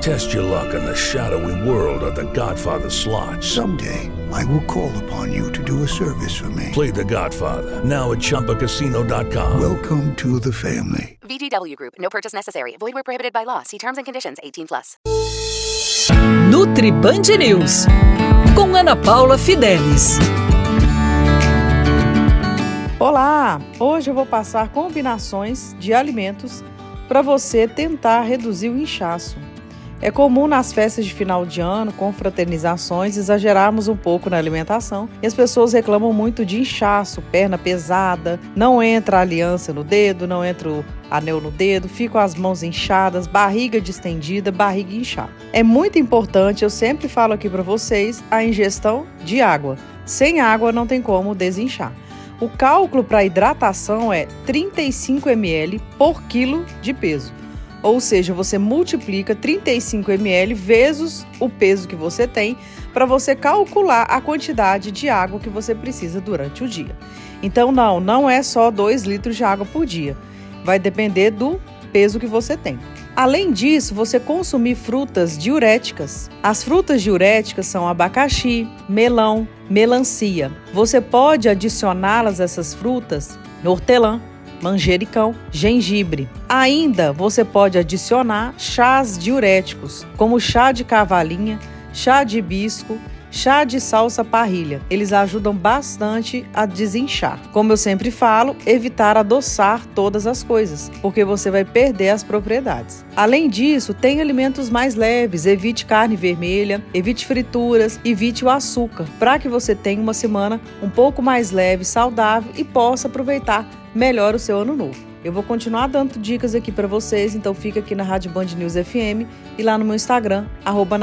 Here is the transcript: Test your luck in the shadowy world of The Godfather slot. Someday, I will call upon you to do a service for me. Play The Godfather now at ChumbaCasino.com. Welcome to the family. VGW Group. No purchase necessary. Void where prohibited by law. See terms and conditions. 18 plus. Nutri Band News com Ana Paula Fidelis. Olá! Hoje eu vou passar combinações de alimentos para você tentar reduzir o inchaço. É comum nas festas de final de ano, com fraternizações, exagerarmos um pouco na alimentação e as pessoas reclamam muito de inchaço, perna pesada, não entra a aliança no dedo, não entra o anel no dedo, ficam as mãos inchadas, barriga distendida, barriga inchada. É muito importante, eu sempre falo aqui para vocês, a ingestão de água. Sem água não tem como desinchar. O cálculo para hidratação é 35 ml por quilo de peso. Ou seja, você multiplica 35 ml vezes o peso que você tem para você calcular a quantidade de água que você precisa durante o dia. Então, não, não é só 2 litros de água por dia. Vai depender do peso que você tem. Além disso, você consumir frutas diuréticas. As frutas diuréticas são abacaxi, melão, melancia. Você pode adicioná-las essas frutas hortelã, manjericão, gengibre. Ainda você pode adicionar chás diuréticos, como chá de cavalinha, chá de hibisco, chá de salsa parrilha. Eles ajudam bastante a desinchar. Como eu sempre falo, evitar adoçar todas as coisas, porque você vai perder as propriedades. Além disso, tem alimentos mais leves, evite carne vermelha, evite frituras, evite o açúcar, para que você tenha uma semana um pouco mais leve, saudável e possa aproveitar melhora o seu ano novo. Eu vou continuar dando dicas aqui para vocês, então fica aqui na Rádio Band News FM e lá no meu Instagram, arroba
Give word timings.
Test 0.00 0.32
your 0.32 0.42
luck 0.42 0.74
in 0.74 0.84
the 0.84 0.94
shadowy 0.94 1.68
world 1.68 2.02
of 2.02 2.14
The 2.14 2.30
Godfather 2.32 2.90
slot. 2.90 3.42
Someday, 3.42 4.10
I 4.32 4.44
will 4.44 4.64
call 4.64 4.90
upon 5.04 5.32
you 5.32 5.50
to 5.52 5.62
do 5.62 5.82
a 5.82 5.88
service 5.88 6.36
for 6.36 6.50
me. 6.50 6.70
Play 6.72 6.90
The 6.90 7.04
Godfather 7.04 7.84
now 7.84 8.12
at 8.12 8.18
ChumbaCasino.com. 8.18 9.60
Welcome 9.60 10.14
to 10.16 10.38
the 10.40 10.52
family. 10.52 11.18
VGW 11.22 11.76
Group. 11.76 11.94
No 11.98 12.08
purchase 12.08 12.32
necessary. 12.32 12.76
Void 12.78 12.94
where 12.94 13.02
prohibited 13.02 13.32
by 13.32 13.44
law. 13.44 13.62
See 13.62 13.78
terms 13.78 13.98
and 13.98 14.04
conditions. 14.04 14.38
18 14.42 14.66
plus. 14.68 14.96
Nutri 16.50 16.92
Band 16.92 17.28
News 17.38 17.86
com 18.54 18.74
Ana 18.74 18.96
Paula 18.96 19.36
Fidelis. 19.36 20.18
Olá! 22.98 23.60
Hoje 23.78 24.10
eu 24.10 24.14
vou 24.14 24.24
passar 24.24 24.68
combinações 24.68 25.74
de 25.78 25.92
alimentos 25.92 26.64
para 27.08 27.20
você 27.20 27.68
tentar 27.68 28.22
reduzir 28.22 28.70
o 28.70 28.78
inchaço. 28.78 29.36
É 30.00 30.10
comum 30.10 30.46
nas 30.46 30.74
festas 30.74 31.06
de 31.06 31.14
final 31.14 31.46
de 31.46 31.62
ano, 31.62 31.90
com 31.90 32.12
fraternizações, 32.12 33.16
exagerarmos 33.16 33.88
um 33.88 33.96
pouco 33.96 34.28
na 34.28 34.36
alimentação 34.36 35.08
e 35.22 35.26
as 35.26 35.32
pessoas 35.32 35.72
reclamam 35.72 36.12
muito 36.12 36.44
de 36.44 36.60
inchaço, 36.60 37.22
perna 37.22 37.56
pesada, 37.56 38.38
não 38.54 38.82
entra 38.82 39.16
a 39.16 39.20
aliança 39.22 39.72
no 39.72 39.82
dedo, 39.82 40.26
não 40.26 40.44
entra 40.44 40.68
o 40.68 40.84
anel 41.10 41.40
no 41.40 41.50
dedo, 41.50 41.88
ficam 41.88 42.20
as 42.20 42.34
mãos 42.34 42.62
inchadas, 42.62 43.26
barriga 43.26 43.80
distendida, 43.80 44.52
barriga 44.52 44.94
inchada. 44.94 45.30
É 45.50 45.62
muito 45.62 45.98
importante, 45.98 46.62
eu 46.62 46.70
sempre 46.70 47.08
falo 47.08 47.32
aqui 47.32 47.48
para 47.48 47.62
vocês, 47.62 48.22
a 48.30 48.44
ingestão 48.44 49.06
de 49.24 49.40
água. 49.40 49.78
Sem 50.04 50.40
água 50.40 50.72
não 50.72 50.86
tem 50.86 51.00
como 51.00 51.34
desinchar. 51.34 51.92
O 52.38 52.50
cálculo 52.50 53.02
para 53.02 53.24
hidratação 53.24 54.12
é 54.12 54.26
35 54.44 55.30
ml 55.30 55.80
por 55.96 56.22
quilo 56.24 56.66
de 56.82 56.92
peso. 56.92 57.32
Ou 57.82 58.00
seja, 58.00 58.34
você 58.34 58.58
multiplica 58.58 59.34
35 59.34 60.10
ml 60.10 60.54
vezes 60.54 61.26
o 61.38 61.48
peso 61.48 61.86
que 61.86 61.94
você 61.94 62.26
tem 62.26 62.56
para 62.92 63.06
você 63.06 63.34
calcular 63.34 64.02
a 64.02 64.20
quantidade 64.20 64.90
de 64.90 65.08
água 65.08 65.38
que 65.38 65.48
você 65.48 65.74
precisa 65.74 66.20
durante 66.20 66.64
o 66.64 66.68
dia. 66.68 66.96
Então, 67.42 67.70
não, 67.70 68.00
não 68.00 68.28
é 68.28 68.42
só 68.42 68.70
2 68.70 69.04
litros 69.04 69.36
de 69.36 69.44
água 69.44 69.66
por 69.66 69.84
dia. 69.86 70.16
Vai 70.64 70.78
depender 70.78 71.30
do 71.30 71.60
peso 71.92 72.18
que 72.18 72.26
você 72.26 72.56
tem. 72.56 72.78
Além 73.14 73.52
disso, 73.52 73.94
você 73.94 74.20
consumir 74.20 74.74
frutas 74.74 75.38
diuréticas. 75.38 76.30
As 76.42 76.62
frutas 76.62 77.00
diuréticas 77.02 77.66
são 77.66 77.88
abacaxi, 77.88 78.68
melão, 78.88 79.48
melancia. 79.70 80.50
Você 80.74 81.00
pode 81.00 81.48
adicioná-las 81.48 82.40
essas 82.40 82.74
frutas 82.74 83.38
hortelã, 83.64 84.20
manjericão, 84.60 85.34
gengibre. 85.50 86.28
Ainda 86.48 87.12
você 87.12 87.44
pode 87.44 87.78
adicionar 87.78 88.54
chás 88.58 89.18
diuréticos, 89.18 90.06
como 90.16 90.40
chá 90.40 90.72
de 90.72 90.84
cavalinha, 90.84 91.58
chá 91.92 92.24
de 92.24 92.38
hibisco, 92.38 92.98
chá 93.36 93.64
de 93.64 93.80
salsa 93.80 94.24
parrilha. 94.24 94.80
Eles 94.88 95.12
ajudam 95.12 95.54
bastante 95.54 96.46
a 96.54 96.64
desinchar. 96.64 97.38
Como 97.52 97.70
eu 97.70 97.76
sempre 97.76 98.10
falo, 98.10 98.56
evitar 98.64 99.16
adoçar 99.16 99.86
todas 99.94 100.26
as 100.26 100.42
coisas, 100.42 100.90
porque 101.02 101.24
você 101.24 101.50
vai 101.50 101.64
perder 101.64 102.10
as 102.10 102.24
propriedades. 102.24 103.04
Além 103.14 103.48
disso, 103.48 103.92
tem 103.92 104.20
alimentos 104.20 104.70
mais 104.70 104.94
leves, 104.94 105.44
evite 105.44 105.84
carne 105.84 106.16
vermelha, 106.16 106.82
evite 106.94 107.26
frituras, 107.26 108.00
evite 108.04 108.44
o 108.44 108.50
açúcar, 108.50 109.04
para 109.18 109.38
que 109.38 109.48
você 109.48 109.74
tenha 109.74 110.00
uma 110.00 110.14
semana 110.14 110.60
um 110.82 110.88
pouco 110.88 111.20
mais 111.20 111.50
leve, 111.50 111.84
saudável 111.84 112.52
e 112.56 112.64
possa 112.64 113.08
aproveitar 113.08 113.68
melhora 113.96 114.36
o 114.36 114.38
seu 114.38 114.60
ano 114.60 114.76
novo. 114.76 115.02
Eu 115.24 115.32
vou 115.32 115.42
continuar 115.42 115.88
dando 115.88 116.18
dicas 116.18 116.54
aqui 116.54 116.70
para 116.70 116.86
vocês, 116.86 117.34
então 117.34 117.54
fica 117.54 117.80
aqui 117.80 117.94
na 117.94 118.04
Rádio 118.04 118.30
Band 118.30 118.44
News 118.56 118.74
FM 118.74 119.26
e 119.58 119.62
lá 119.62 119.76
no 119.78 119.84
meu 119.84 119.96
Instagram, 119.96 120.46
arroba 120.64 120.98